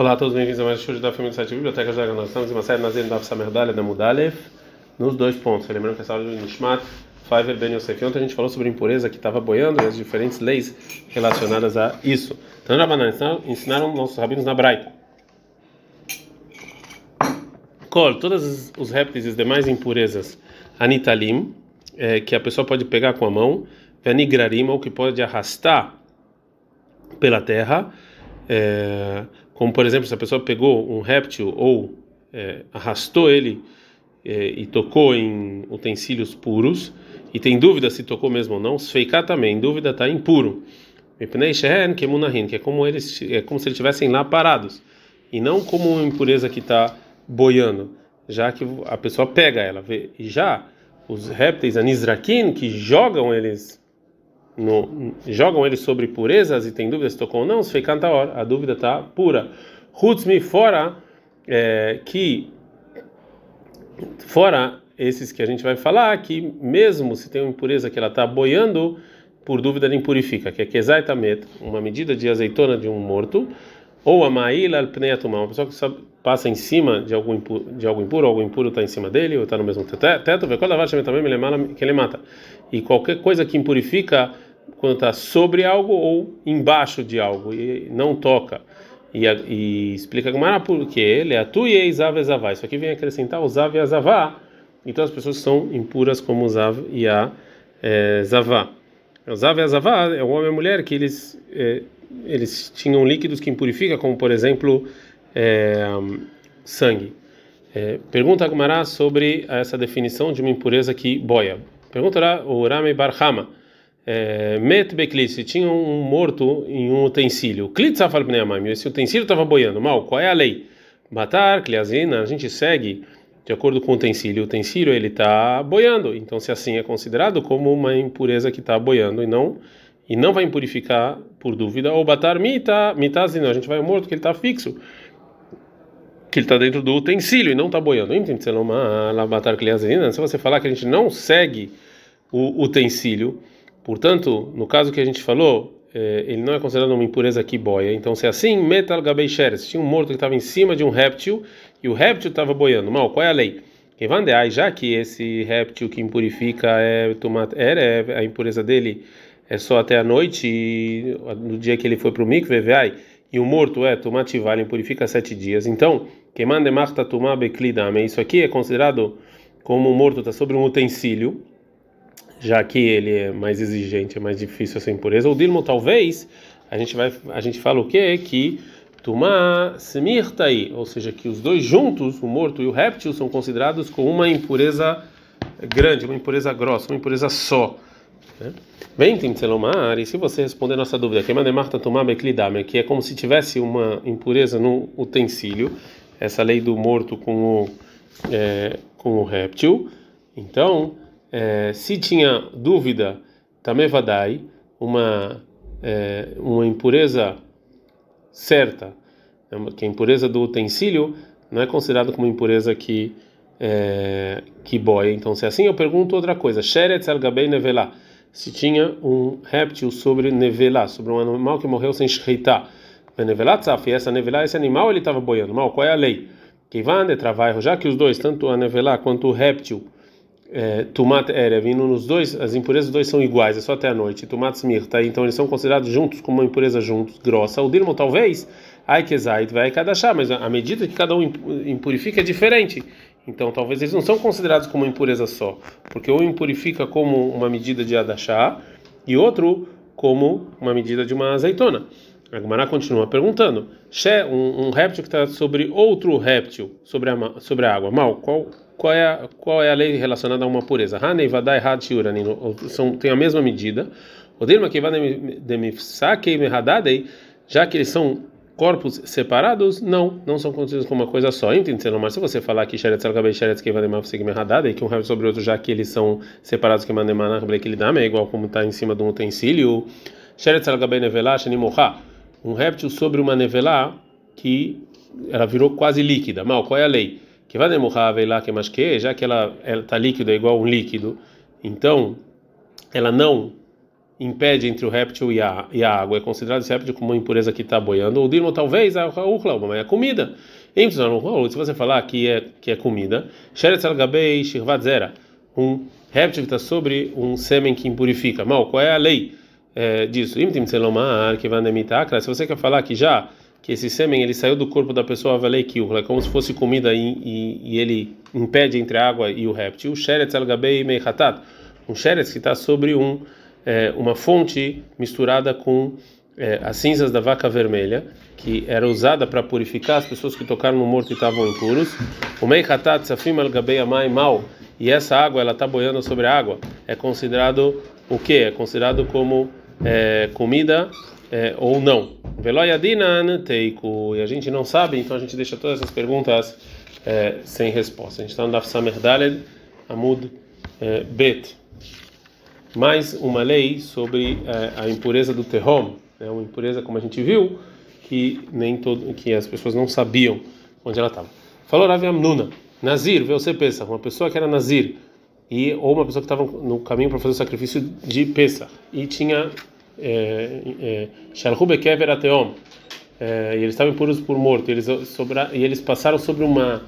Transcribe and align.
Olá 0.00 0.12
a 0.12 0.16
todos, 0.16 0.32
bem-vindos 0.32 0.58
a 0.58 0.64
mais 0.64 0.80
um 0.80 0.82
show 0.82 0.98
da 0.98 1.12
família 1.12 1.30
do 1.30 1.34
site 1.34 1.54
Biblioteca 1.54 1.92
Jaga. 1.92 2.14
Nós 2.14 2.28
estamos 2.28 2.50
em 2.50 2.54
uma 2.54 2.62
série 2.62 2.80
Nazir 2.80 3.04
Daf 3.04 3.22
Samerdalha 3.22 3.70
da 3.74 3.82
Mudalev, 3.82 4.34
nos 4.98 5.14
dois 5.14 5.36
pontos. 5.36 5.68
Lembrando 5.68 5.96
que 5.96 6.00
essa 6.00 6.14
aula 6.14 6.24
de 6.24 6.40
Nishmat, 6.40 6.82
Faiver 7.28 7.58
Ben 7.58 7.74
Yosef. 7.74 8.02
Ontem 8.02 8.16
a 8.16 8.22
gente 8.22 8.34
falou 8.34 8.48
sobre 8.48 8.66
impureza 8.66 9.10
que 9.10 9.16
estava 9.16 9.42
boiando 9.42 9.82
e 9.82 9.86
as 9.86 9.94
diferentes 9.94 10.40
leis 10.40 10.74
relacionadas 11.10 11.76
a 11.76 12.00
isso. 12.02 12.34
Então, 12.64 12.78
Rabanan 12.78 13.12
ensinaram 13.44 13.94
nossos 13.94 14.16
rabinos 14.16 14.46
na 14.46 14.54
Braita. 14.54 14.90
Kol, 17.90 18.14
todos 18.14 18.72
os 18.78 18.90
répteis 18.90 19.26
e 19.26 19.28
as 19.28 19.36
demais 19.36 19.68
impurezas, 19.68 20.38
Anitalim, 20.78 21.54
é, 21.98 22.20
que 22.20 22.34
a 22.34 22.40
pessoa 22.40 22.66
pode 22.66 22.86
pegar 22.86 23.12
com 23.12 23.26
a 23.26 23.30
mão, 23.30 23.66
Venigrarim, 24.02 24.66
ou 24.66 24.80
que 24.80 24.88
pode 24.88 25.20
arrastar 25.20 25.94
pela 27.20 27.42
terra. 27.42 27.92
É, 28.48 29.26
como 29.60 29.74
por 29.74 29.84
exemplo, 29.84 30.06
se 30.06 30.14
a 30.14 30.16
pessoa 30.16 30.40
pegou 30.40 30.90
um 30.90 31.02
réptil 31.02 31.52
ou 31.54 31.94
é, 32.32 32.62
arrastou 32.72 33.30
ele 33.30 33.62
é, 34.24 34.46
e 34.46 34.64
tocou 34.64 35.14
em 35.14 35.66
utensílios 35.68 36.34
puros, 36.34 36.94
e 37.34 37.38
tem 37.38 37.58
dúvida 37.58 37.90
se 37.90 38.02
tocou 38.02 38.30
mesmo 38.30 38.54
ou 38.54 38.60
não, 38.60 38.78
feicar 38.78 39.26
também, 39.26 39.60
dúvida 39.60 39.90
está 39.90 40.08
impuro. 40.08 40.62
Que 41.18 42.56
é 42.56 42.58
como 42.58 42.86
eles 42.86 43.20
é 43.20 43.42
como 43.42 43.60
se 43.60 43.68
eles 43.68 43.74
estivessem 43.74 44.08
lá 44.08 44.24
parados, 44.24 44.82
e 45.30 45.42
não 45.42 45.62
como 45.62 45.90
uma 45.90 46.04
impureza 46.04 46.48
que 46.48 46.60
está 46.60 46.96
boiando, 47.28 47.90
já 48.26 48.50
que 48.50 48.66
a 48.86 48.96
pessoa 48.96 49.26
pega 49.26 49.60
ela. 49.60 49.84
E 50.18 50.26
já 50.26 50.66
os 51.06 51.28
répteis 51.28 51.76
anisrakin, 51.76 52.54
que 52.54 52.70
jogam 52.70 53.34
eles 53.34 53.78
no, 54.60 55.14
jogam 55.26 55.66
ele 55.66 55.76
sobre 55.76 56.06
purezas 56.06 56.66
e 56.66 56.72
tem 56.72 56.90
dúvida 56.90 57.08
se 57.10 57.18
tocou 57.18 57.42
ou 57.42 57.46
não, 57.46 57.62
se 57.62 57.72
foi 57.72 57.82
hora, 58.08 58.40
a 58.40 58.44
dúvida 58.44 58.72
está 58.72 59.02
pura. 59.02 59.50
Hutzmi 60.00 60.40
fora 60.40 60.96
é, 61.46 62.00
que 62.04 62.52
fora 64.18 64.80
esses 64.96 65.32
que 65.32 65.42
a 65.42 65.46
gente 65.46 65.62
vai 65.62 65.76
falar 65.76 66.16
que 66.22 66.40
mesmo 66.60 67.16
se 67.16 67.30
tem 67.30 67.40
uma 67.40 67.50
impureza 67.50 67.88
que 67.88 67.98
ela 67.98 68.08
está 68.08 68.26
boiando, 68.26 68.98
por 69.44 69.60
dúvida 69.60 69.86
ele 69.86 69.96
impurifica, 69.96 70.52
que 70.52 70.62
é 70.62 70.66
kezai 70.66 71.02
tamet, 71.02 71.46
uma 71.60 71.80
medida 71.80 72.14
de 72.14 72.28
azeitona 72.28 72.76
de 72.76 72.88
um 72.88 72.98
morto, 72.98 73.48
ou 74.04 74.24
a 74.24 74.30
maíla 74.30 74.78
al 74.78 74.88
uma 75.24 75.48
pessoa 75.48 75.66
que 75.66 75.74
sabe, 75.74 75.96
passa 76.22 76.48
em 76.48 76.54
cima 76.54 77.00
de 77.00 77.14
algum 77.14 77.34
impuro, 77.34 77.64
de 77.72 77.86
algo 77.86 78.02
impuro, 78.02 78.26
algo 78.26 78.42
impuro 78.42 78.68
está 78.68 78.82
em 78.82 78.86
cima 78.86 79.08
dele 79.08 79.36
ou 79.36 79.44
está 79.44 79.56
no 79.56 79.64
mesmo 79.64 79.84
teto, 79.84 80.46
vê 80.46 80.56
qual 80.58 80.70
a 80.72 80.86
também 80.86 81.74
que 81.74 81.84
ele 81.84 81.92
mata. 81.92 82.20
E 82.70 82.82
qualquer 82.82 83.22
coisa 83.22 83.44
que 83.44 83.56
impurifica 83.56 84.32
quando 84.76 84.94
está 84.94 85.12
sobre 85.12 85.64
algo 85.64 85.92
ou 85.92 86.34
embaixo 86.44 87.02
de 87.02 87.20
algo 87.20 87.52
e 87.52 87.88
não 87.90 88.14
toca. 88.14 88.60
E, 89.12 89.26
e 89.26 89.94
explica 89.94 90.30
como 90.30 90.46
era 90.46 90.60
porque 90.60 91.00
ele 91.00 91.34
é 91.34 91.44
tu 91.44 91.66
e 91.66 91.92
Zav 91.92 92.16
e. 92.18 92.52
Isso 92.52 92.64
aqui 92.64 92.78
vem 92.78 92.90
acrescentar 92.90 93.42
o 93.42 93.48
Zav 93.48 93.74
e. 93.76 93.80
Então 94.86 95.04
as 95.04 95.10
pessoas 95.10 95.36
são 95.36 95.68
impuras 95.72 96.20
como 96.20 96.44
o 96.44 96.48
Zav 96.48 96.78
e 96.90 97.06
a 97.06 97.30
é, 97.82 98.22
Zavá. 98.24 98.70
O 99.26 99.36
Zav 99.36 99.58
e 99.58 100.16
é 100.16 100.22
o 100.22 100.28
homem 100.28 100.46
e 100.46 100.48
a 100.48 100.52
mulher 100.52 100.82
que 100.84 100.94
eles, 100.94 101.40
é, 101.52 101.82
eles 102.24 102.72
tinham 102.74 103.04
líquidos 103.06 103.40
que 103.40 103.50
impurificam, 103.50 103.98
como 103.98 104.16
por 104.16 104.30
exemplo 104.30 104.86
é, 105.34 105.86
sangue. 106.64 107.12
É, 107.74 107.98
pergunta 108.10 108.44
a 108.44 108.48
Gumará 108.48 108.84
sobre 108.84 109.44
essa 109.48 109.78
definição 109.78 110.32
de 110.32 110.40
uma 110.40 110.50
impureza 110.50 110.92
que 110.94 111.18
boia. 111.18 111.58
Pergunta 111.92 112.42
o 112.44 112.66
Rami 112.66 112.94
Barhama 112.94 113.48
met 114.60 114.94
bekli, 114.94 115.28
se 115.28 115.44
tinha 115.44 115.70
um 115.70 116.02
morto 116.02 116.64
em 116.68 116.90
um 116.90 117.04
utensílio, 117.04 117.72
esse 118.66 118.88
utensílio 118.88 119.22
estava 119.22 119.44
boiando, 119.44 119.80
mal, 119.80 120.04
qual 120.04 120.20
é 120.20 120.28
a 120.28 120.32
lei? 120.32 120.66
Matar, 121.10 121.62
kliazina, 121.62 122.22
a 122.22 122.26
gente 122.26 122.48
segue 122.48 123.04
de 123.44 123.52
acordo 123.52 123.80
com 123.80 123.92
o 123.92 123.94
utensílio, 123.94 124.42
o 124.42 124.46
utensílio 124.46 124.92
ele 124.92 125.08
está 125.08 125.62
boiando, 125.62 126.14
então 126.14 126.38
se 126.38 126.52
assim 126.52 126.76
é 126.76 126.82
considerado 126.82 127.42
como 127.42 127.72
uma 127.72 127.96
impureza 127.96 128.50
que 128.50 128.60
está 128.60 128.78
boiando 128.78 129.22
e 129.22 129.26
não 129.26 129.58
e 130.08 130.16
não 130.16 130.32
vai 130.32 130.42
impurificar 130.42 131.18
por 131.38 131.54
dúvida, 131.54 131.92
ou 131.92 132.04
batar 132.04 132.38
mita, 132.38 132.92
mitazina, 132.94 133.48
a 133.48 133.54
gente 133.54 133.68
vai 133.68 133.78
ao 133.78 133.84
morto 133.84 134.08
que 134.08 134.14
ele 134.14 134.18
está 134.18 134.34
fixo, 134.34 134.76
que 136.30 136.40
ele 136.40 136.46
está 136.46 136.58
dentro 136.58 136.82
do 136.82 136.94
utensílio 136.94 137.52
e 137.52 137.54
não 137.54 137.66
está 137.66 137.80
boiando. 137.80 138.12
Se 140.12 140.20
você 140.20 140.36
falar 140.36 140.60
que 140.60 140.66
a 140.66 140.70
gente 140.70 140.84
não 140.84 141.08
segue 141.10 141.70
o 142.32 142.62
utensílio, 142.62 143.40
Portanto, 143.90 144.52
no 144.54 144.68
caso 144.68 144.92
que 144.92 145.00
a 145.00 145.04
gente 145.04 145.20
falou, 145.20 145.82
é, 145.92 146.24
ele 146.28 146.42
não 146.42 146.54
é 146.54 146.60
considerado 146.60 146.92
uma 146.92 147.02
impureza 147.02 147.42
que 147.42 147.58
boia. 147.58 147.92
Então, 147.92 148.14
se 148.14 148.24
é 148.24 148.28
assim, 148.28 148.56
metal 148.56 149.02
gabei 149.02 149.26
tinha 149.26 149.82
um 149.82 149.84
morto 149.84 150.10
que 150.10 150.14
estava 150.14 150.32
em 150.32 150.38
cima 150.38 150.76
de 150.76 150.84
um 150.84 150.90
réptil 150.90 151.42
e 151.82 151.88
o 151.88 151.92
réptil 151.92 152.30
estava 152.30 152.54
boiando. 152.54 152.88
Mal, 152.88 153.10
qual 153.10 153.26
é 153.26 153.28
a 153.28 153.32
lei? 153.32 153.58
Vai 154.08 154.48
já 154.48 154.70
que 154.70 154.94
esse 154.94 155.42
réptil 155.42 155.88
que 155.88 156.00
impurifica 156.00 156.68
é 156.78 157.12
tomate, 157.14 157.56
é, 157.58 158.04
a 158.14 158.22
impureza 158.22 158.62
dele 158.62 159.02
é 159.48 159.58
só 159.58 159.80
até 159.80 159.98
a 159.98 160.04
noite, 160.04 160.46
e, 160.46 161.16
no 161.40 161.58
dia 161.58 161.76
que 161.76 161.84
ele 161.84 161.96
foi 161.96 162.12
para 162.12 162.22
o 162.22 162.26
mikve, 162.26 162.62
e 163.32 163.40
o 163.40 163.44
morto 163.44 163.84
é 163.84 163.96
tomate 163.96 164.38
vale, 164.38 164.62
impurifica 164.62 165.04
sete 165.08 165.34
dias. 165.34 165.66
Então, 165.66 166.06
quem 166.32 166.46
manda 166.46 166.70
marta 166.70 167.04
tomar 167.04 167.34
beclidame, 167.34 168.04
isso 168.04 168.20
aqui 168.20 168.40
é 168.40 168.46
considerado 168.46 169.18
como 169.64 169.90
o 169.90 169.94
morto 169.96 170.20
está 170.20 170.30
sobre 170.30 170.56
um 170.56 170.62
utensílio 170.62 171.49
já 172.40 172.64
que 172.64 172.78
ele 172.78 173.12
é 173.12 173.30
mais 173.30 173.60
exigente, 173.60 174.16
é 174.16 174.20
mais 174.20 174.38
difícil 174.38 174.78
essa 174.78 174.90
impureza. 174.90 175.28
O 175.28 175.34
dilmo 175.34 175.62
talvez 175.62 176.26
a 176.70 176.78
gente 176.78 176.96
vai 176.96 177.12
a 177.30 177.40
gente 177.40 177.60
fala 177.60 177.80
o 177.80 177.86
quê? 177.86 178.18
Que 178.18 178.58
Tumá 179.02 179.74
semirtai, 179.78 180.72
ou 180.74 180.84
seja, 180.84 181.10
que 181.10 181.28
os 181.28 181.40
dois 181.40 181.64
juntos, 181.64 182.22
o 182.22 182.26
morto 182.26 182.62
e 182.62 182.66
o 182.66 182.70
réptil, 182.70 183.12
são 183.12 183.28
considerados 183.28 183.88
como 183.88 184.10
uma 184.10 184.28
impureza 184.28 185.02
grande, 185.74 186.04
uma 186.04 186.14
impureza 186.14 186.52
grossa, 186.52 186.88
uma 186.90 186.96
impureza 186.96 187.28
só. 187.28 187.78
Né? 188.38 188.52
Bem, 188.98 189.16
Timtselomar, 189.16 189.98
e 189.98 190.04
se 190.04 190.18
você 190.18 190.42
responder 190.42 190.76
nossa 190.76 190.98
dúvida, 190.98 191.22
que 191.22 191.32
é 191.32 191.52
Marta 191.52 191.80
que 192.66 192.78
é 192.78 192.82
como 192.82 193.00
se 193.00 193.14
tivesse 193.14 193.58
uma 193.58 194.02
impureza 194.04 194.58
no 194.58 194.90
utensílio, 194.96 195.72
essa 196.18 196.42
lei 196.42 196.60
do 196.60 196.76
morto 196.76 197.16
com 197.16 197.62
o, 197.62 197.70
é, 198.30 198.78
com 198.98 199.16
o 199.18 199.24
réptil, 199.24 199.88
então 200.36 200.96
é, 201.32 201.72
se 201.72 201.98
tinha 201.98 202.40
dúvida, 202.54 203.20
tamevadai, 203.62 204.42
uma 204.78 205.42
é, 205.82 206.28
uma 206.36 206.66
impureza 206.66 207.36
certa, 208.32 208.92
é 209.50 209.56
que 209.72 209.84
a 209.84 209.88
impureza 209.88 210.28
do 210.28 210.42
utensílio 210.42 211.14
não 211.50 211.60
é 211.60 211.66
considerada 211.66 212.12
como 212.12 212.26
impureza 212.26 212.74
que 212.74 213.14
é, 213.58 214.42
que 214.64 214.78
boia. 214.78 215.12
Então, 215.12 215.34
se 215.34 215.44
é 215.44 215.48
assim, 215.48 215.66
eu 215.66 215.74
pergunto 215.74 216.16
outra 216.16 216.34
coisa. 216.34 216.62
Sheretz 216.62 217.08
al-gabei 217.08 217.46
nevelá. 217.46 217.92
Se 218.32 218.50
tinha 218.50 218.96
um 219.02 219.38
réptil 219.44 219.90
sobre 219.90 220.30
nevelá, 220.30 220.88
sobre 220.88 221.12
um 221.12 221.18
animal 221.18 221.58
que 221.58 221.66
morreu 221.66 221.92
sem 221.92 222.08
shreitá. 222.08 222.68
Nevelá 223.18 223.58
tzaf, 223.58 223.90
e 223.90 223.92
essa 223.92 224.10
nevelá, 224.10 224.44
esse 224.44 224.56
animal, 224.56 224.88
ele 224.88 225.00
estava 225.00 225.20
boiando. 225.20 225.52
Mal, 225.52 225.72
qual 225.72 225.86
é 225.86 225.92
a 225.92 225.94
lei? 225.94 226.28
Que 226.70 226.82
vai 226.82 227.04
já 227.60 227.76
que 227.76 227.86
os 227.86 227.96
dois, 227.96 228.18
tanto 228.18 228.48
a 228.48 228.56
nevelá 228.56 228.96
quanto 228.96 229.26
o 229.26 229.32
réptil, 229.32 229.84
é, 230.52 230.84
Tumat 230.84 231.30
Erev, 231.30 231.64
vindo 231.64 231.86
nos 231.86 232.06
dois, 232.06 232.34
as 232.34 232.54
impurezas 232.54 232.86
dos 232.86 232.94
dois 232.94 233.08
são 233.08 233.22
iguais, 233.22 233.56
é 233.56 233.60
só 233.60 233.74
até 233.74 233.88
a 233.88 233.94
noite. 233.94 234.26
Tumat 234.26 234.56
Smir, 234.56 234.86
tá? 234.86 235.02
Então 235.02 235.24
eles 235.24 235.34
são 235.34 235.46
considerados 235.46 235.88
juntos 235.88 236.20
como 236.20 236.38
uma 236.38 236.44
impureza 236.44 236.80
juntos, 236.80 237.18
grossa. 237.18 237.62
O 237.62 237.70
Dirmo 237.70 237.94
talvez, 237.94 238.48
Aikezait 238.86 239.52
vai 239.52 239.70
Kadashá, 239.70 240.12
mas 240.12 240.30
a 240.30 240.48
medida 240.48 240.86
que 240.88 240.94
cada 240.94 241.14
um 241.14 241.22
impurifica 241.66 242.20
é 242.20 242.24
diferente. 242.24 242.82
Então 243.26 243.52
talvez 243.52 243.80
eles 243.80 243.94
não 243.94 244.00
são 244.00 244.18
considerados 244.18 244.66
como 244.66 244.84
uma 244.84 244.90
impureza 244.90 245.26
só, 245.26 245.58
porque 245.90 246.10
um 246.10 246.22
impurifica 246.22 246.86
como 246.86 247.28
uma 247.30 247.48
medida 247.48 247.84
de 247.84 247.96
Adashá 247.96 248.60
e 249.06 249.16
outro 249.16 249.68
como 249.94 250.48
uma 250.60 250.74
medida 250.74 251.04
de 251.04 251.14
uma 251.14 251.34
azeitona. 251.34 251.86
A 252.32 252.40
Gemara 252.40 252.66
continua 252.66 253.06
perguntando: 253.06 253.68
um, 254.30 254.66
um 254.66 254.70
réptil 254.70 255.02
que 255.02 255.08
está 255.08 255.26
sobre 255.26 255.68
outro 255.72 256.16
réptil, 256.16 256.72
sobre 256.84 257.10
a, 257.10 257.16
sobre 257.38 257.66
a 257.66 257.74
água, 257.74 257.90
mal, 257.90 258.16
qual, 258.16 258.46
qual, 258.80 258.94
é 258.94 259.06
a, 259.06 259.28
qual 259.38 259.62
é 259.62 259.70
a 259.70 259.74
lei 259.74 259.96
relacionada 259.96 260.42
a 260.42 260.48
uma 260.48 260.62
pureza? 260.62 260.98
Hanei 261.02 261.28
vadai 261.28 261.58
had 261.58 261.82
são 262.68 262.96
tem 262.96 263.10
a 263.10 263.16
mesma 263.16 263.42
medida. 263.42 263.90
O 264.38 264.46
Dilma 264.46 264.70
que 264.70 264.80
já 267.46 267.66
que 267.66 267.76
eles 267.76 267.88
são 267.88 268.24
corpos 268.56 269.02
separados, 269.04 269.82
não, 269.82 270.22
não 270.26 270.38
são 270.38 270.50
conhecidos 270.50 270.86
como 270.86 271.04
uma 271.04 271.10
coisa 271.10 271.30
só. 271.30 271.52
Entende? 271.52 271.90
Mas 271.90 272.14
se 272.14 272.20
você 272.20 272.40
falar 272.40 272.64
que 272.64 272.78
Sheretz 272.78 273.04
al-Gabei 273.04 273.34
Sheretz 273.34 273.60
que 273.60 273.68
e 273.68 274.74
que 274.74 274.82
um 274.82 274.86
réptil 274.86 275.04
sobre 275.04 275.26
outro, 275.26 275.42
já 275.42 275.58
que 275.58 275.70
eles 275.70 275.88
são 275.88 276.20
separados 276.42 276.86
que 276.86 276.92
Manemanach 276.94 277.44
Blekilidam, 277.44 277.98
é 277.98 278.06
igual 278.06 278.28
como 278.28 278.46
está 278.46 278.64
em 278.64 278.72
cima 278.72 278.94
de 278.94 279.02
um 279.02 279.08
utensílio. 279.08 279.84
Sheretz 280.38 280.66
al-Gabei 280.68 281.00
Nevelá 281.00 281.36
Shenimochá 281.36 282.00
um 282.42 282.54
réptil 282.54 282.88
sobre 282.88 283.20
uma 283.20 283.36
nevelá 283.36 283.94
que 284.34 284.82
ela 285.28 285.44
virou 285.44 285.76
quase 285.76 286.02
líquida. 286.02 286.44
Mal, 286.44 286.64
qual 286.64 286.80
é 286.80 286.84
a 286.84 286.86
lei? 286.86 287.20
Que 287.50 287.58
vai 287.58 287.68
demorar 287.68 288.14
a 288.16 288.40
que 288.40 288.52
mais 288.52 288.68
que, 288.68 289.00
já 289.00 289.12
que 289.12 289.24
ela 289.24 289.52
está 289.64 289.98
líquida 289.98 290.32
igual 290.32 290.60
um 290.60 290.64
líquido, 290.64 291.18
então 291.64 292.16
ela 292.94 293.10
não 293.10 293.54
impede 294.20 294.68
entre 294.68 294.86
o 294.86 294.88
réptil 294.88 295.32
e 295.32 295.40
a, 295.40 295.66
e 295.72 295.82
a 295.82 295.92
água, 295.92 296.18
é 296.18 296.20
considerado 296.20 296.62
esse 296.62 296.72
réptil 296.72 296.94
como 296.94 297.10
uma 297.10 297.16
impureza 297.16 297.50
que 297.52 297.62
está 297.62 297.80
boiando, 297.80 298.20
ou 298.20 298.28
dirmo 298.28 298.52
talvez 298.52 298.96
a 298.96 299.08
urla, 299.08 299.58
mas 299.66 299.80
é 299.80 299.84
comida. 299.84 300.34
Se 300.76 301.56
você 301.56 301.74
falar 301.74 302.00
que 302.02 302.28
é, 302.28 302.44
que 302.60 302.70
é 302.70 302.76
comida, 302.76 303.26
um 305.56 305.86
réptil 306.12 306.42
que 306.44 306.46
está 306.46 306.58
sobre 306.60 307.12
um 307.16 307.36
sêmen 307.36 307.74
que 307.74 307.88
impurifica. 307.88 308.44
Mal, 308.44 308.70
qual 308.70 308.80
é 308.80 308.92
a 308.92 308.96
lei 308.96 309.34
é, 309.74 310.06
disso? 310.06 310.38
Se 310.38 312.26
você 312.28 312.46
quer 312.46 312.56
falar 312.56 312.80
que 312.84 312.94
já 312.94 313.28
que 313.70 313.74
esse 313.74 313.88
sêmen 313.88 314.20
ele 314.20 314.34
saiu 314.34 314.56
do 314.56 314.66
corpo 314.66 314.92
da 314.92 315.04
pessoa 315.04 315.38
valei 315.38 315.62
que 315.62 315.78
é 315.78 316.02
como 316.02 316.20
se 316.20 316.28
fosse 316.28 316.52
comida 316.52 316.92
e, 316.92 316.98
e, 316.98 317.60
e, 317.62 317.78
ele 317.78 318.16
impede 318.34 318.76
entre 318.78 318.98
a 318.98 319.08
água 319.08 319.30
e 319.30 319.46
o 319.46 319.52
réptil. 319.52 319.94
Sheretz 319.94 320.34
al-Gabei 320.34 320.82
Meichatat, 320.82 321.40
um 321.88 321.94
sheretz 321.94 322.32
que 322.32 322.38
está 322.38 322.56
sobre 322.56 322.96
um 322.96 323.20
é, 323.64 323.94
uma 323.96 324.16
fonte 324.16 324.82
misturada 324.98 325.54
com 325.54 325.92
é, 326.36 326.58
as 326.64 326.78
cinzas 326.78 327.12
da 327.12 327.20
vaca 327.20 327.48
vermelha, 327.48 328.06
que 328.36 328.64
era 328.66 328.88
usada 328.88 329.24
para 329.24 329.40
purificar 329.40 329.98
as 329.98 330.06
pessoas 330.06 330.34
que 330.34 330.44
tocaram 330.44 330.76
no 330.76 330.86
morto 330.86 331.10
e 331.10 331.14
estavam 331.14 331.46
impuros. 331.46 331.94
O 332.40 332.48
meichatat 332.48 333.06
safim 333.06 333.38
al 333.38 333.50
gabei 333.50 333.80
mal 333.84 334.42
e 334.80 334.90
essa 334.90 335.14
água 335.14 335.42
ela 335.42 335.52
está 335.52 335.68
boiando 335.68 336.02
sobre 336.02 336.26
a 336.26 336.36
água 336.36 336.58
é 336.88 336.96
considerado 336.96 337.80
o 338.08 338.18
que 338.18 338.32
é 338.32 338.50
considerado 338.50 339.04
como 339.04 339.48
é, 339.84 340.28
comida 340.34 340.90
é, 341.30 341.54
ou 341.58 341.80
não. 341.80 342.12
Veloyadina 342.38 343.38
teiku. 343.44 344.16
E 344.16 344.22
a 344.22 344.26
gente 344.26 344.50
não 344.50 344.64
sabe 344.64 344.98
então 344.98 345.16
a 345.16 345.20
gente 345.20 345.36
deixa 345.36 345.56
todas 345.56 345.80
essas 345.80 345.90
perguntas 345.90 346.56
é, 347.04 347.36
sem 347.44 347.70
resposta. 347.70 348.22
A 348.22 348.24
gente 348.24 348.32
está 348.32 348.46
no 348.46 348.52
Daf 348.52 348.68
Samer 348.68 348.98
Daled 348.98 349.42
Amud 349.88 350.30
é, 350.80 351.04
Bet. 351.04 351.56
Mais 352.74 353.14
uma 353.14 353.42
lei 353.42 353.80
sobre 353.80 354.38
é, 354.46 354.80
a 354.80 354.88
impureza 354.88 355.34
do 355.34 355.44
terrom. 355.44 355.96
É 356.18 356.30
uma 356.30 356.42
impureza 356.42 356.82
como 356.82 356.98
a 356.98 357.00
gente 357.00 357.22
viu 357.22 357.58
que 358.10 358.40
nem 358.52 358.76
todo 358.76 359.14
que 359.14 359.32
as 359.32 359.46
pessoas 359.46 359.72
não 359.72 359.86
sabiam 359.86 360.40
onde 360.84 360.98
ela 360.98 361.08
estava 361.08 361.28
falou 361.68 361.86
Rav 361.86 362.04
Amnuna 362.04 362.50
Nazir, 362.82 363.24
você 363.24 363.54
pensa, 363.54 363.84
uma 363.84 363.98
pessoa 363.98 364.28
que 364.28 364.36
era 364.36 364.48
Nazir 364.48 364.96
e 365.50 365.72
ou 365.74 365.92
uma 365.94 366.04
pessoa 366.04 366.20
que 366.20 366.24
estava 366.24 366.42
no 366.44 366.80
caminho 366.80 367.10
para 367.10 367.18
fazer 367.18 367.32
o 367.32 367.36
sacrifício 367.36 367.80
de 367.80 368.26
Pesa 368.26 368.68
e 368.92 369.06
tinha 369.06 369.50
Shalhu 371.34 371.66
Bekever 371.66 372.10
Ateom. 372.10 372.54
E 373.20 373.56
eles 373.56 373.74
estavam 373.74 373.92
impuros 373.92 374.18
por 374.20 374.38
morto, 374.38 374.70
eles 374.70 374.86
sobra, 375.08 375.50
e 375.52 375.62
eles 375.62 375.80
passaram 375.80 376.18
sobre 376.18 376.44
uma 376.44 376.82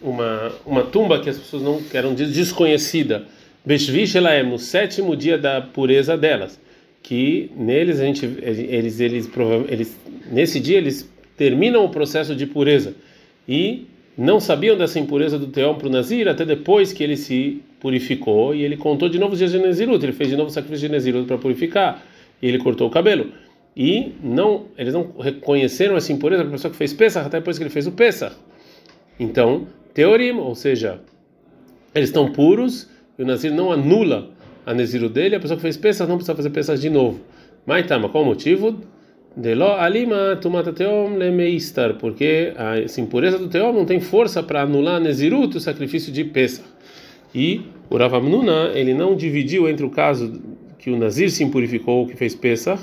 uma 0.00 0.52
uma 0.64 0.82
tumba 0.82 1.18
que 1.18 1.28
as 1.30 1.38
pessoas 1.38 1.62
não 1.62 1.82
que 1.82 1.96
eram 1.96 2.14
desconhecida, 2.14 3.24
Beshvish 3.64 4.14
Elaem, 4.14 4.44
no 4.44 4.58
sétimo 4.58 5.16
dia 5.16 5.36
da 5.36 5.60
pureza 5.60 6.16
delas, 6.16 6.60
que 7.02 7.50
neles 7.56 7.98
a 8.00 8.04
gente 8.04 8.24
eles, 8.24 9.00
eles, 9.00 9.30
eles 9.68 10.00
nesse 10.30 10.60
dia 10.60 10.76
eles 10.76 11.10
terminam 11.36 11.84
o 11.84 11.88
processo 11.88 12.34
de 12.34 12.46
pureza. 12.46 12.94
E 13.48 13.86
não 14.16 14.40
sabiam 14.40 14.76
dessa 14.76 14.98
impureza 14.98 15.38
do 15.38 15.46
Teom 15.46 15.76
para 15.76 15.86
o 15.86 15.90
Nazir 15.90 16.28
até 16.28 16.44
depois 16.44 16.92
que 16.92 17.02
ele 17.02 17.16
se 17.16 17.62
purificou. 17.80 18.54
E 18.54 18.62
ele 18.62 18.76
contou 18.76 19.08
de 19.08 19.18
novo 19.18 19.32
os 19.32 19.38
dias 19.38 19.52
de 19.52 19.58
Nezirut, 19.58 20.04
ele 20.04 20.12
fez 20.12 20.28
de 20.28 20.36
novo 20.36 20.50
o 20.50 20.52
sacrifício 20.52 20.88
de 20.88 20.92
Nezirut 20.92 21.26
para 21.26 21.38
purificar 21.38 22.04
e 22.40 22.48
ele 22.48 22.58
cortou 22.58 22.88
o 22.88 22.90
cabelo. 22.90 23.32
E 23.76 24.14
não, 24.22 24.66
eles 24.76 24.92
não 24.92 25.12
reconheceram 25.18 25.96
essa 25.96 26.12
impureza 26.12 26.42
para 26.42 26.50
a 26.50 26.52
pessoa 26.52 26.70
que 26.70 26.76
fez 26.76 26.92
Pesach 26.92 27.26
até 27.26 27.38
depois 27.38 27.58
que 27.58 27.62
ele 27.62 27.70
fez 27.70 27.86
o 27.86 27.92
Pesach. 27.92 28.34
Então, 29.20 29.66
Teorim, 29.94 30.32
ou 30.38 30.54
seja, 30.54 31.00
eles 31.94 32.08
estão 32.08 32.32
puros 32.32 32.88
e 33.18 33.22
o 33.22 33.26
Nazir 33.26 33.52
não 33.52 33.72
anula 33.72 34.30
a 34.66 34.74
Nezirut 34.74 35.14
dele, 35.14 35.36
a 35.36 35.40
pessoa 35.40 35.56
que 35.56 35.62
fez 35.62 35.76
Pesach 35.76 36.08
não 36.08 36.16
precisa 36.16 36.34
fazer 36.36 36.50
Pesach 36.50 36.80
de 36.80 36.90
novo. 36.90 37.20
Mas 37.64 37.86
tá, 37.86 37.98
mas 37.98 38.10
qual 38.10 38.24
o 38.24 38.26
motivo? 38.26 38.80
De 39.36 39.54
lo 39.54 39.72
alima 39.72 40.36
tumata 40.40 40.72
teom 40.72 41.16
lemeistar, 41.16 41.94
porque 41.94 42.52
a 42.56 43.00
impureza 43.00 43.38
do 43.38 43.48
teom 43.48 43.72
não 43.72 43.84
tem 43.84 44.00
força 44.00 44.42
para 44.42 44.62
anular 44.62 45.00
nezirut, 45.00 45.56
o 45.56 45.60
sacrifício 45.60 46.12
de 46.12 46.24
Pesach. 46.24 46.66
E 47.34 47.62
o 47.88 47.96
Ravamnuna, 47.96 48.72
ele 48.74 48.94
não 48.94 49.14
dividiu 49.14 49.68
entre 49.68 49.84
o 49.84 49.90
caso 49.90 50.32
que 50.78 50.90
o 50.90 50.96
Nazir 50.96 51.30
se 51.30 51.42
impurificou, 51.42 52.06
que 52.06 52.16
fez 52.16 52.34
Pesach, 52.34 52.82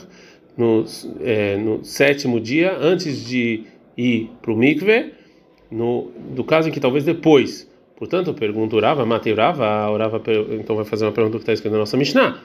no, 0.57 0.86
é, 1.21 1.57
no 1.57 1.83
sétimo 1.83 2.39
dia, 2.39 2.77
antes 2.80 3.25
de 3.25 3.63
ir 3.97 4.30
para 4.42 4.51
o 4.51 4.57
mikve, 4.57 5.13
no, 5.71 6.12
do 6.33 6.44
caso 6.44 6.69
em 6.69 6.71
que 6.71 6.80
talvez 6.80 7.03
depois. 7.03 7.69
Portanto, 7.97 8.27
eu 8.30 8.33
pergunto 8.33 8.75
Urava, 8.75 9.06
matei 9.06 9.31
Urava, 9.31 9.89
Urava 9.89 10.21
então 10.51 10.75
vai 10.75 10.86
fazer 10.86 11.06
uma 11.06 11.12
pergunta 11.12 11.38
que 11.38 11.44
está 11.44 11.53
escrita 11.53 11.74
na 11.74 11.80
nossa 11.80 11.97
Mishnah, 11.97 12.39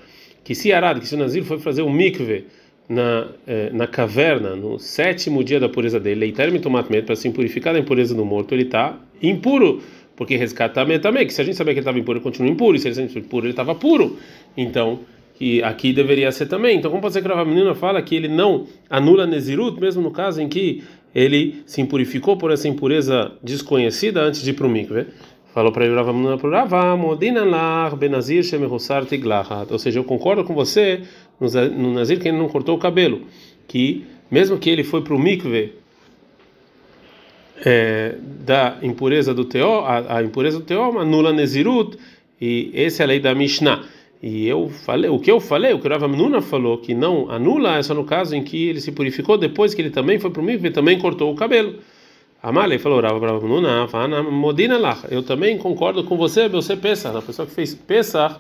que 0.45 0.55
se 0.55 0.73
Arad, 0.73 1.01
que 1.01 1.07
se 1.07 1.15
o 1.15 1.19
Nazir 1.19 1.45
foi 1.45 1.59
fazer 1.59 1.83
um 1.83 1.93
mikve, 1.93 2.47
na, 2.91 3.29
eh, 3.47 3.71
na 3.73 3.87
caverna, 3.87 4.57
no 4.57 4.77
sétimo 4.77 5.45
dia 5.45 5.61
da 5.61 5.69
pureza 5.69 6.01
dele, 6.01 6.19
leitar 6.19 6.51
tomatmet 6.61 7.07
para 7.07 7.15
se 7.15 7.31
purificar 7.31 7.73
da 7.73 7.79
impureza 7.79 8.17
do 8.17 8.25
morto, 8.25 8.53
ele 8.53 8.65
está 8.65 8.99
impuro, 9.23 9.81
porque 10.17 10.37
resgatar 10.37 10.85
também, 11.01 11.25
que 11.25 11.33
se 11.33 11.41
a 11.41 11.45
gente 11.45 11.57
sabia 11.57 11.73
que 11.73 11.79
ele 11.79 11.83
estava 11.83 12.01
impuro, 12.01 12.19
ele 12.19 12.25
continua 12.25 12.51
impuro, 12.51 12.77
e 12.77 12.81
se 12.81 12.89
ele 12.89 13.01
estava 13.01 13.19
impuro, 13.21 13.47
ele 13.47 13.53
estava 13.53 13.75
puro. 13.77 14.19
Então, 14.57 15.01
que 15.41 15.63
aqui 15.63 15.91
deveria 15.91 16.31
ser 16.31 16.45
também. 16.45 16.77
Então, 16.77 16.91
como 16.91 17.01
pode 17.01 17.15
ser 17.15 17.23
que 17.23 17.33
a 17.33 17.45
menina 17.47 17.75
fala 17.75 18.03
que 18.03 18.15
ele 18.15 18.29
não 18.29 18.67
anula 18.91 19.27
Nezirut, 19.27 19.81
mesmo 19.81 20.03
no 20.03 20.11
caso 20.11 20.43
em 20.43 20.51
que 20.51 20.85
ele 21.15 21.63
se 21.65 21.81
impurificou 21.81 22.37
por 22.37 22.51
essa 22.51 22.69
impureza 22.69 23.33
desconhecida 23.43 24.21
antes 24.21 24.43
de 24.43 24.51
ir 24.51 24.53
para 24.53 24.67
o 24.67 24.69
mikve? 24.69 25.07
Falou 25.55 25.73
para 25.73 25.87
ele, 25.87 25.95
Rava 25.95 26.13
Menuna 26.13 26.37
para 26.37 26.61
Rava, 26.61 26.95
Modina 26.95 27.43
lar 27.43 27.97
benazir 27.97 28.45
shemehussar 28.45 29.07
tiglachat. 29.07 29.73
Ou 29.73 29.79
seja, 29.79 29.99
eu 29.99 30.05
concordo 30.05 30.45
com 30.45 30.53
você 30.53 31.05
no 31.41 31.95
Nazir 31.95 32.21
que 32.21 32.29
ele 32.29 32.37
não 32.37 32.47
cortou 32.47 32.77
o 32.77 32.79
cabelo, 32.79 33.23
que 33.67 34.05
mesmo 34.31 34.59
que 34.59 34.69
ele 34.69 34.85
foi 34.85 35.01
para 35.01 35.15
o 35.15 35.19
mikve 35.19 35.73
é, 37.65 38.15
da 38.45 38.77
impureza 38.83 39.33
do 39.33 39.47
teó, 39.47 39.87
a, 39.87 40.19
a, 40.19 40.23
impureza 40.23 40.59
do 40.59 40.67
teó 40.67 40.99
anula 40.99 41.33
Nezirut, 41.33 41.97
e 42.39 42.71
essa 42.75 43.03
é 43.03 43.05
a 43.05 43.07
lei 43.07 43.21
da 43.21 43.35
Mishnah. 43.35 43.83
E 44.23 44.47
eu 44.47 44.69
falei, 44.69 45.09
o 45.09 45.19
que 45.19 45.31
eu 45.31 45.41
falei, 45.41 45.73
o 45.73 45.79
que 45.79 45.87
o 45.87 45.91
Rav 45.91 46.05
Amnuna 46.05 46.43
falou, 46.43 46.77
que 46.77 46.95
não 46.95 47.31
anula, 47.31 47.79
é 47.79 47.83
só 47.83 47.95
no 47.95 48.05
caso 48.05 48.37
em 48.37 48.45
que 48.45 48.69
ele 48.69 48.81
se 48.81 48.93
purificou 48.93 49.39
depois 49.39 49.73
que 49.73 49.81
ele 49.81 49.89
também 49.91 50.19
foi 50.19 50.31
para 50.31 50.43
o 50.43 50.45
mikve 50.45 50.71
também 50.71 50.99
cortou 50.99 51.33
o 51.33 51.35
cabelo. 51.35 51.77
Amalei 52.43 52.79
falou, 52.79 53.01
Rav 53.01 53.23
Amnuna, 53.23 53.87
modina 54.31 54.79
lá. 54.79 54.99
Eu 55.11 55.23
também 55.23 55.57
concordo 55.57 56.05
com 56.05 56.17
você, 56.17 56.49
você 56.49 56.77
pensa, 56.77 57.11
na 57.13 57.23
pessoa 57.23 57.47
que 57.47 57.55
fez 57.55 57.75
Pesach, 57.75 58.37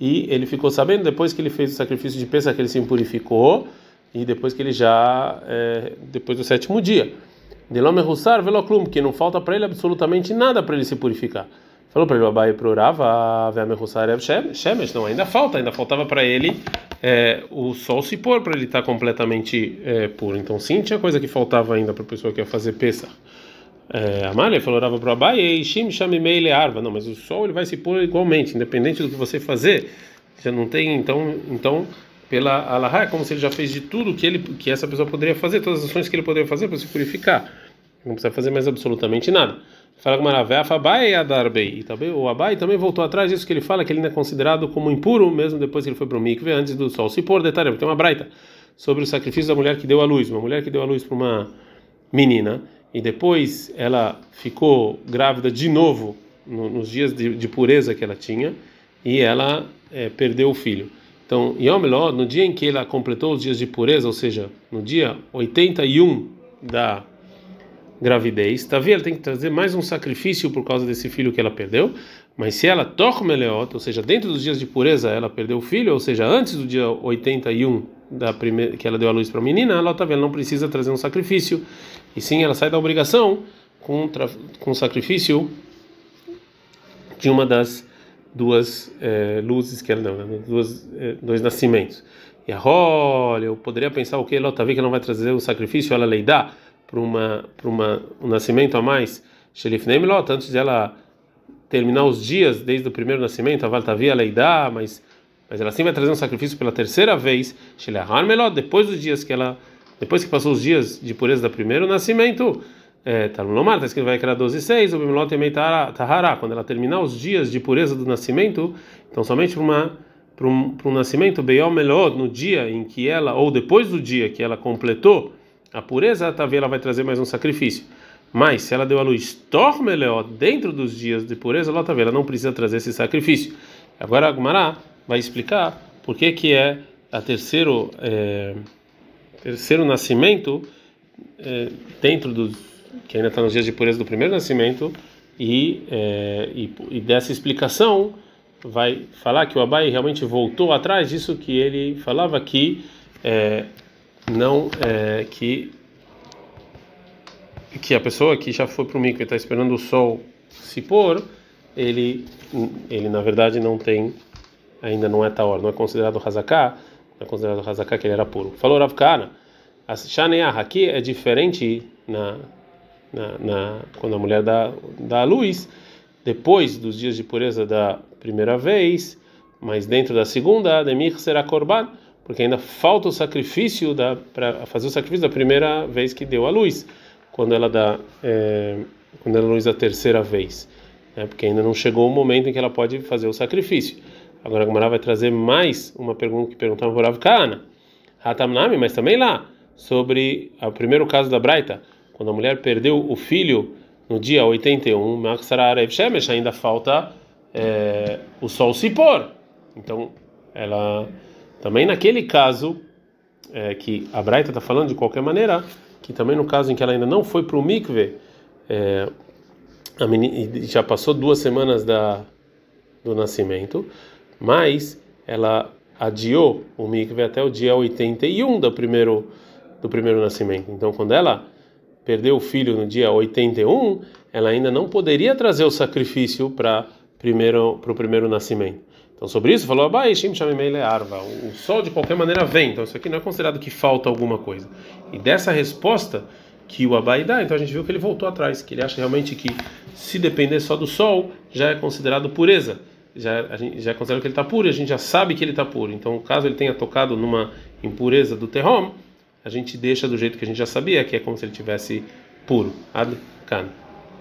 e 0.00 0.26
ele 0.28 0.46
ficou 0.46 0.70
sabendo 0.70 1.04
depois 1.04 1.32
que 1.32 1.40
ele 1.40 1.50
fez 1.50 1.72
o 1.72 1.76
sacrifício 1.76 2.18
de 2.18 2.26
Pesach 2.26 2.54
que 2.54 2.60
ele 2.60 2.68
se 2.68 2.78
impurificou 2.78 3.68
e 4.12 4.24
depois 4.24 4.52
que 4.52 4.62
ele 4.62 4.72
já 4.72 5.40
é, 5.46 5.92
depois 6.12 6.38
do 6.38 6.44
sétimo 6.44 6.80
dia. 6.80 7.12
Delome 7.70 8.00
Hussar 8.00 8.42
veloclum, 8.42 8.84
que 8.86 9.00
não 9.00 9.12
falta 9.12 9.40
para 9.40 9.56
ele 9.56 9.64
absolutamente 9.64 10.34
nada 10.34 10.62
para 10.62 10.74
ele 10.76 10.84
se 10.84 10.96
purificar. 10.96 11.48
Falou 11.94 12.06
para 12.06 12.16
ele, 12.16 12.26
Abai 12.26 12.52
pro 12.52 12.74
Rava, 12.74 13.50
Veame 13.52 13.74
Hussar 13.74 14.08
Shemesh, 14.20 14.92
não, 14.92 15.06
ainda 15.06 15.24
falta, 15.24 15.58
ainda 15.58 15.72
faltava 15.72 16.04
para 16.04 16.24
ele 16.24 16.60
é, 17.06 17.44
o 17.50 17.74
sol 17.74 18.00
se 18.00 18.16
pôr 18.16 18.40
para 18.40 18.56
ele 18.56 18.64
estar 18.64 18.80
tá 18.80 18.86
completamente 18.86 19.78
é, 19.84 20.08
puro. 20.08 20.38
Então 20.38 20.58
sim, 20.58 20.80
tinha 20.80 20.98
coisa 20.98 21.20
que 21.20 21.28
faltava 21.28 21.74
ainda 21.74 21.92
para 21.92 22.02
a 22.02 22.06
pessoa 22.06 22.32
que 22.32 22.40
ia 22.40 22.46
fazer 22.46 22.72
Pesach. 22.72 23.12
É, 23.92 24.26
Amália 24.26 24.58
falou 24.58 24.80
Rava 24.80 24.98
para 24.98 25.12
Abai, 25.12 25.62
Shim 25.62 25.90
Shamimei 25.90 26.50
Arva. 26.50 26.80
Não, 26.80 26.90
mas 26.90 27.06
o 27.06 27.14
sol 27.14 27.44
ele 27.44 27.52
vai 27.52 27.66
se 27.66 27.76
pôr 27.76 28.02
igualmente, 28.02 28.56
independente 28.56 29.02
do 29.02 29.10
que 29.10 29.16
você 29.16 29.38
fazer. 29.38 29.90
Já 30.42 30.50
não 30.50 30.66
tem, 30.66 30.96
então, 30.96 31.34
então 31.50 31.86
pela 32.30 32.72
Allahá, 32.72 33.02
é 33.02 33.06
como 33.06 33.22
se 33.22 33.34
ele 33.34 33.40
já 33.40 33.50
fez 33.50 33.70
de 33.70 33.82
tudo 33.82 34.14
que 34.14 34.26
ele 34.26 34.38
que 34.38 34.70
essa 34.70 34.88
pessoa 34.88 35.06
poderia 35.06 35.34
fazer, 35.34 35.60
todas 35.60 35.84
as 35.84 35.90
ações 35.90 36.08
que 36.08 36.16
ele 36.16 36.22
poderia 36.22 36.48
fazer 36.48 36.68
para 36.68 36.78
se 36.78 36.86
purificar. 36.86 37.52
Não 38.02 38.14
precisa 38.14 38.32
fazer 38.32 38.50
mais 38.50 38.66
absolutamente 38.66 39.30
nada. 39.30 39.58
Fala 40.04 40.20
Maravefa, 40.20 40.74
Abai 40.74 41.14
e 41.14 41.82
também 41.82 42.10
o 42.10 42.28
Abai 42.28 42.56
também 42.56 42.76
voltou 42.76 43.02
atrás 43.02 43.30
disso 43.30 43.46
que 43.46 43.54
ele 43.54 43.62
fala 43.62 43.86
que 43.86 43.90
ele 43.90 44.00
ainda 44.00 44.10
é 44.10 44.12
considerado 44.12 44.68
como 44.68 44.90
impuro 44.90 45.30
mesmo 45.30 45.58
depois 45.58 45.82
que 45.82 45.88
ele 45.88 45.96
foi 45.96 46.06
para 46.06 46.18
o 46.18 46.20
mikve 46.20 46.52
antes 46.52 46.74
do 46.74 46.90
sol 46.90 47.08
se 47.08 47.22
pôr. 47.22 47.42
Detalhe, 47.42 47.70
porque 47.70 47.78
tem 47.78 47.88
uma 47.88 47.96
braita 47.96 48.28
sobre 48.76 49.02
o 49.02 49.06
sacrifício 49.06 49.48
da 49.48 49.54
mulher 49.54 49.78
que 49.78 49.86
deu 49.86 50.02
a 50.02 50.04
luz, 50.04 50.28
uma 50.28 50.42
mulher 50.42 50.62
que 50.62 50.68
deu 50.68 50.82
a 50.82 50.84
luz 50.84 51.02
para 51.02 51.14
uma 51.14 51.50
menina 52.12 52.60
e 52.92 53.00
depois 53.00 53.72
ela 53.78 54.20
ficou 54.30 55.00
grávida 55.08 55.50
de 55.50 55.70
novo 55.70 56.14
no, 56.46 56.68
nos 56.68 56.90
dias 56.90 57.14
de, 57.14 57.34
de, 57.34 57.48
pureza 57.48 57.94
que 57.94 58.04
ela 58.04 58.14
tinha 58.14 58.52
e 59.02 59.20
ela 59.20 59.64
é, 59.90 60.10
perdeu 60.10 60.50
o 60.50 60.54
filho. 60.54 60.90
Então, 61.24 61.56
Yomeló, 61.58 62.12
no 62.12 62.26
dia 62.26 62.44
em 62.44 62.52
que 62.52 62.68
ela 62.68 62.84
completou 62.84 63.32
os 63.32 63.40
dias 63.40 63.56
de 63.56 63.66
pureza, 63.66 64.06
ou 64.06 64.12
seja, 64.12 64.50
no 64.70 64.82
dia 64.82 65.16
81 65.32 66.28
da 66.60 67.02
gravidez, 68.04 68.64
tá 68.66 68.78
vendo? 68.78 68.96
Ela 68.96 69.02
tem 69.02 69.14
que 69.14 69.20
trazer 69.20 69.48
mais 69.48 69.74
um 69.74 69.80
sacrifício 69.80 70.50
por 70.50 70.62
causa 70.62 70.84
desse 70.84 71.08
filho 71.08 71.32
que 71.32 71.40
ela 71.40 71.50
perdeu. 71.50 71.94
Mas 72.36 72.54
se 72.54 72.66
ela 72.66 72.84
toca 72.84 73.24
meleot, 73.24 73.72
ou 73.72 73.80
seja, 73.80 74.02
dentro 74.02 74.30
dos 74.30 74.42
dias 74.42 74.58
de 74.58 74.66
pureza 74.66 75.08
ela 75.08 75.30
perdeu 75.30 75.56
o 75.56 75.62
filho, 75.62 75.94
ou 75.94 75.98
seja, 75.98 76.26
antes 76.26 76.54
do 76.54 76.66
dia 76.66 76.86
81 76.86 77.82
da 78.10 78.30
primeira 78.34 78.76
que 78.76 78.86
ela 78.86 78.98
deu 78.98 79.08
a 79.08 79.12
luz 79.12 79.30
para 79.30 79.40
a 79.40 79.42
menina, 79.42 79.72
ela 79.72 79.94
tá 79.94 80.04
vendo, 80.04 80.20
não 80.20 80.30
precisa 80.30 80.68
trazer 80.68 80.90
um 80.90 80.98
sacrifício. 80.98 81.64
E 82.14 82.20
sim, 82.20 82.44
ela 82.44 82.54
sai 82.54 82.68
da 82.68 82.78
obrigação 82.78 83.44
com 83.80 84.10
com 84.60 84.70
o 84.70 84.74
sacrifício 84.74 85.50
de 87.18 87.30
uma 87.30 87.46
das 87.46 87.88
duas 88.34 88.94
é, 89.00 89.40
luzes 89.42 89.80
que 89.80 89.90
ela 89.90 90.02
não, 90.02 90.14
né, 90.14 90.38
duas 90.46 90.86
é, 90.98 91.16
dois 91.22 91.40
nascimentos. 91.40 92.04
E 92.46 92.52
olha, 92.52 93.46
eu 93.46 93.56
poderia 93.56 93.90
pensar 93.90 94.18
o 94.18 94.26
que 94.26 94.36
ela 94.36 94.52
tá 94.52 94.62
vendo 94.62 94.76
que 94.76 94.82
não 94.82 94.90
vai 94.90 95.00
trazer 95.00 95.30
o 95.30 95.40
sacrifício, 95.40 95.94
ela 95.94 96.04
leidá 96.04 96.52
para 96.94 97.00
uma 97.00 97.44
para 97.56 97.68
uma 97.68 98.02
um 98.22 98.28
nascimento 98.28 98.76
a 98.76 98.82
mais, 98.82 99.20
Shelifnei 99.52 99.98
Milot, 99.98 100.30
antes 100.30 100.50
dela 100.50 100.96
terminar 101.68 102.04
os 102.04 102.24
dias 102.24 102.60
desde 102.60 102.86
o 102.86 102.90
primeiro 102.92 103.20
nascimento, 103.20 103.66
a 103.66 103.68
Valtavia 103.68 104.14
leidá, 104.14 104.70
mas 104.72 105.02
mas 105.50 105.60
ela 105.60 105.72
sim 105.72 105.82
vai 105.82 105.92
trazer 105.92 106.10
um 106.10 106.14
sacrifício 106.14 106.56
pela 106.56 106.70
terceira 106.70 107.16
vez, 107.16 107.54
Shelahar 107.76 108.24
Melot, 108.24 108.54
depois 108.54 108.86
dos 108.86 109.00
dias 109.00 109.24
que 109.24 109.32
ela 109.32 109.58
depois 109.98 110.22
que 110.24 110.30
passou 110.30 110.52
os 110.52 110.62
dias 110.62 111.00
de 111.02 111.12
pureza 111.12 111.48
do 111.48 111.50
primeiro 111.50 111.86
nascimento, 111.86 112.62
é, 113.04 113.28
tá 113.28 113.42
no 113.42 113.52
Lomar, 113.52 113.76
está 113.76 113.86
escrito 113.86 114.04
vai 114.04 114.18
criar 114.18 114.34
12 114.34 114.58
e 114.58 114.60
6, 114.60 114.94
o 114.94 114.98
Bimilot 114.98 115.34
e 115.34 115.50
Tahara, 115.50 116.36
quando 116.36 116.52
ela 116.52 116.62
terminar 116.62 117.00
os 117.00 117.18
dias 117.18 117.50
de 117.50 117.58
pureza 117.58 117.96
do 117.96 118.06
nascimento, 118.06 118.72
então 119.10 119.24
somente 119.24 119.54
para 119.54 119.62
uma 119.62 119.98
para 120.36 120.48
um, 120.48 120.70
para 120.70 120.88
um 120.88 120.92
nascimento 120.92 121.42
Beyom 121.42 121.70
Melot, 121.70 122.16
no 122.16 122.28
dia 122.28 122.68
em 122.68 122.84
que 122.84 123.08
ela, 123.08 123.34
ou 123.34 123.52
depois 123.52 123.88
do 123.88 124.00
dia 124.00 124.28
que 124.28 124.42
ela 124.42 124.56
completou 124.56 125.32
a 125.74 125.82
pureza, 125.82 126.32
talvez 126.32 126.58
ela 126.58 126.68
vai 126.68 126.78
trazer 126.78 127.02
mais 127.02 127.18
um 127.18 127.24
sacrifício. 127.24 127.84
Mas 128.32 128.62
se 128.62 128.72
ela 128.72 128.86
deu 128.86 128.98
a 129.00 129.02
luz 129.02 129.34
Tor 129.50 129.82
Melot, 129.82 130.28
dentro 130.32 130.72
dos 130.72 130.96
dias 130.96 131.26
de 131.26 131.34
pureza, 131.34 131.72
ela, 131.72 131.84
ela 132.00 132.12
não 132.12 132.24
precisa 132.24 132.52
trazer 132.52 132.76
esse 132.76 132.92
sacrifício. 132.92 133.54
Agora 133.98 134.28
a 134.28 134.32
Gumará 134.32 134.76
vai 135.06 135.18
explicar 135.18 135.76
por 136.04 136.16
que, 136.16 136.30
que 136.32 136.52
é 136.52 136.78
a 137.10 137.20
terceiro, 137.20 137.90
é, 137.98 138.54
terceiro 139.42 139.84
nascimento 139.84 140.62
é, 141.38 141.68
dentro 142.00 142.32
dos 142.32 142.56
que 143.08 143.16
ainda 143.16 143.28
está 143.28 143.42
nos 143.42 143.52
dias 143.52 143.64
de 143.64 143.72
pureza 143.72 143.98
do 143.98 144.04
primeiro 144.04 144.32
nascimento 144.32 144.92
e, 145.38 145.82
é, 145.90 146.50
e, 146.54 146.72
e, 146.90 147.00
dessa 147.00 147.32
explicação 147.32 148.14
vai 148.62 149.02
falar 149.22 149.46
que 149.46 149.58
o 149.58 149.60
Abai 149.60 149.90
realmente 149.90 150.24
voltou 150.24 150.72
atrás 150.72 151.10
disso 151.10 151.36
que 151.36 151.56
ele 151.58 151.96
falava 151.96 152.40
que 152.40 152.84
é, 153.22 153.64
não 154.30 154.70
é, 154.80 155.24
que 155.24 155.72
que 157.80 157.94
a 157.94 158.00
pessoa 158.00 158.36
que 158.36 158.52
já 158.52 158.66
foi 158.66 158.84
para 158.84 158.96
o 158.96 159.00
mico 159.00 159.20
e 159.20 159.24
está 159.24 159.34
esperando 159.34 159.74
o 159.74 159.78
sol 159.78 160.20
se 160.48 160.80
pôr 160.80 161.22
ele 161.76 162.24
ele 162.88 163.08
na 163.08 163.20
verdade 163.20 163.58
não 163.58 163.76
tem 163.76 164.14
ainda 164.84 165.08
não 165.08 165.24
é 165.24 165.30
taor, 165.30 165.62
não 165.62 165.70
é 165.70 165.72
considerado 165.72 166.20
hazaká, 166.24 166.76
não 167.18 167.26
é 167.26 167.28
considerado 167.28 167.66
hazaká 167.68 167.96
que 167.96 168.06
ele 168.06 168.12
era 168.14 168.26
puro. 168.26 168.52
Falou 168.58 168.78
Rav 168.78 168.92
Kana, 168.94 169.30
a 169.88 169.96
shaneah 169.96 170.50
aqui 170.60 170.88
é 170.88 171.00
diferente 171.00 171.82
na, 172.06 172.36
na, 173.12 173.38
na, 173.38 173.80
quando 173.98 174.14
a 174.16 174.18
mulher 174.18 174.42
dá, 174.42 174.72
dá 174.98 175.22
a 175.22 175.24
luz, 175.24 175.68
depois 176.24 176.76
dos 176.76 176.98
dias 176.98 177.16
de 177.16 177.24
pureza 177.24 177.64
da 177.64 177.98
primeira 178.20 178.58
vez, 178.58 179.18
mas 179.60 179.86
dentro 179.86 180.14
da 180.14 180.24
segunda, 180.24 180.82
demir 180.82 181.18
será 181.18 181.42
korban, 181.42 181.88
porque 182.24 182.42
ainda 182.42 182.58
falta 182.58 183.08
o 183.08 183.12
sacrifício 183.12 183.94
para 184.32 184.66
fazer 184.66 184.86
o 184.86 184.90
sacrifício 184.90 185.28
da 185.28 185.32
primeira 185.32 185.86
vez 185.86 186.12
que 186.12 186.24
deu 186.24 186.46
a 186.46 186.50
luz, 186.50 186.86
quando 187.30 187.54
ela 187.54 187.68
dá 187.68 187.98
é, 188.22 188.78
quando 189.22 189.36
ela 189.36 189.46
luz 189.46 189.66
a 189.66 189.74
terceira 189.74 190.22
vez, 190.22 190.68
né, 191.16 191.26
porque 191.26 191.46
ainda 191.46 191.62
não 191.62 191.74
chegou 191.74 192.08
o 192.08 192.12
momento 192.12 192.48
em 192.48 192.52
que 192.52 192.58
ela 192.58 192.70
pode 192.70 193.00
fazer 193.00 193.28
o 193.28 193.32
sacrifício. 193.32 193.98
Agora 194.42 194.64
a 194.64 194.66
Gomara 194.66 194.88
vai 194.88 194.98
trazer 194.98 195.30
mais 195.30 195.94
uma 195.96 196.14
pergunta 196.14 196.50
que 196.50 196.56
perguntaram 196.56 196.92
por 196.92 197.04
Rav 197.04 197.18
Kana. 197.18 197.62
Hatamnami, 198.22 198.76
mas 198.76 198.92
também 198.92 199.16
lá, 199.16 199.46
sobre 199.76 200.52
o 200.60 200.72
primeiro 200.72 201.06
caso 201.06 201.30
da 201.30 201.38
Braita, 201.38 201.82
quando 202.12 202.30
a 202.30 202.32
mulher 202.32 202.62
perdeu 202.62 203.10
o 203.10 203.16
filho 203.16 203.74
no 204.08 204.18
dia 204.18 204.44
81, 204.44 205.22
ainda 206.30 206.52
falta 206.52 207.12
é, 207.52 208.18
o 208.40 208.48
sol 208.48 208.72
se 208.72 208.90
pôr. 208.90 209.30
Então, 209.76 210.12
ela 210.54 211.06
também 211.64 211.86
naquele 211.86 212.24
caso 212.24 212.76
é, 213.50 213.74
que 213.74 214.06
a 214.12 214.20
Braita 214.20 214.50
está 214.50 214.60
falando 214.60 214.88
de 214.88 214.94
qualquer 214.94 215.22
maneira, 215.22 215.64
que 216.02 216.12
também 216.12 216.36
no 216.36 216.44
caso 216.44 216.70
em 216.70 216.76
que 216.76 216.82
ela 216.82 216.92
ainda 216.92 217.06
não 217.06 217.24
foi 217.24 217.42
para 217.42 217.56
o 217.56 217.62
mikve, 217.62 218.16
é, 218.68 219.08
já 220.64 220.82
passou 220.82 221.14
duas 221.14 221.38
semanas 221.38 221.82
da, 221.82 222.20
do 223.02 223.14
nascimento, 223.14 223.86
mas 224.38 225.00
ela 225.26 225.72
adiou 225.98 226.64
o 226.76 226.86
mikve 226.86 227.22
até 227.22 227.42
o 227.42 227.48
dia 227.48 227.74
81 227.74 228.60
do 228.60 228.70
primeiro 228.70 229.26
do 229.80 229.88
primeiro 229.88 230.20
nascimento. 230.20 230.70
Então, 230.70 230.92
quando 230.92 231.12
ela 231.12 231.46
perdeu 232.04 232.36
o 232.36 232.40
filho 232.40 232.76
no 232.76 232.86
dia 232.86 233.10
81, 233.10 234.02
ela 234.34 234.50
ainda 234.50 234.70
não 234.70 234.86
poderia 234.86 235.34
trazer 235.34 235.64
o 235.64 235.70
sacrifício 235.70 236.50
para 236.50 236.86
primeiro 237.18 237.78
para 237.78 237.90
o 237.90 237.94
primeiro 237.94 238.28
nascimento. 238.28 238.80
Então, 239.16 239.28
sobre 239.28 239.54
isso, 239.54 239.66
falou 239.66 239.86
Abaishim 239.86 240.32
Arva. 240.82 241.22
O 241.22 241.52
sol 241.54 241.82
de 241.82 241.90
qualquer 241.90 242.16
maneira 242.16 242.44
vem. 242.44 242.72
Então, 242.72 242.84
isso 242.84 242.96
aqui 242.96 243.08
não 243.08 243.18
é 243.18 243.20
considerado 243.20 243.58
que 243.58 243.70
falta 243.70 244.08
alguma 244.08 244.38
coisa. 244.38 244.68
E 245.12 245.18
dessa 245.18 245.52
resposta 245.52 246.24
que 246.66 246.86
o 246.86 246.96
Abai 246.96 247.24
dá, 247.24 247.42
então 247.42 247.54
a 247.54 247.58
gente 247.58 247.72
viu 247.72 247.84
que 247.84 247.92
ele 247.92 247.98
voltou 247.98 248.28
atrás, 248.28 248.62
que 248.62 248.74
ele 248.74 248.82
acha 248.82 248.96
realmente 248.96 249.34
que 249.34 249.54
se 249.94 250.18
depender 250.18 250.58
só 250.60 250.76
do 250.76 250.86
sol, 250.86 251.30
já 251.52 251.70
é 251.70 251.74
considerado 251.74 252.30
pureza 252.30 252.80
já 253.14 253.46
a 253.46 253.56
gente 253.56 253.80
já 253.80 253.94
considera 253.94 254.20
que 254.20 254.26
ele 254.26 254.32
está 254.32 254.44
puro, 254.44 254.68
a 254.68 254.72
gente 254.72 254.88
já 254.88 254.98
sabe 254.98 255.34
que 255.34 255.44
ele 255.44 255.52
está 255.52 255.64
puro. 255.64 255.92
Então, 255.92 256.18
caso 256.18 256.46
ele 256.46 256.54
tenha 256.54 256.74
tocado 256.74 257.16
numa 257.16 257.52
impureza 257.82 258.36
do 258.36 258.46
terrom, 258.46 258.92
a 259.44 259.48
gente 259.48 259.76
deixa 259.76 260.08
do 260.08 260.16
jeito 260.18 260.36
que 260.38 260.44
a 260.44 260.48
gente 260.48 260.56
já 260.56 260.66
sabia, 260.66 261.04
que 261.04 261.14
é 261.16 261.20
como 261.20 261.36
se 261.36 261.44
ele 261.44 261.52
tivesse 261.52 262.02
puro. 262.46 262.72
Ad 262.92 263.16
-kan. 263.46 263.66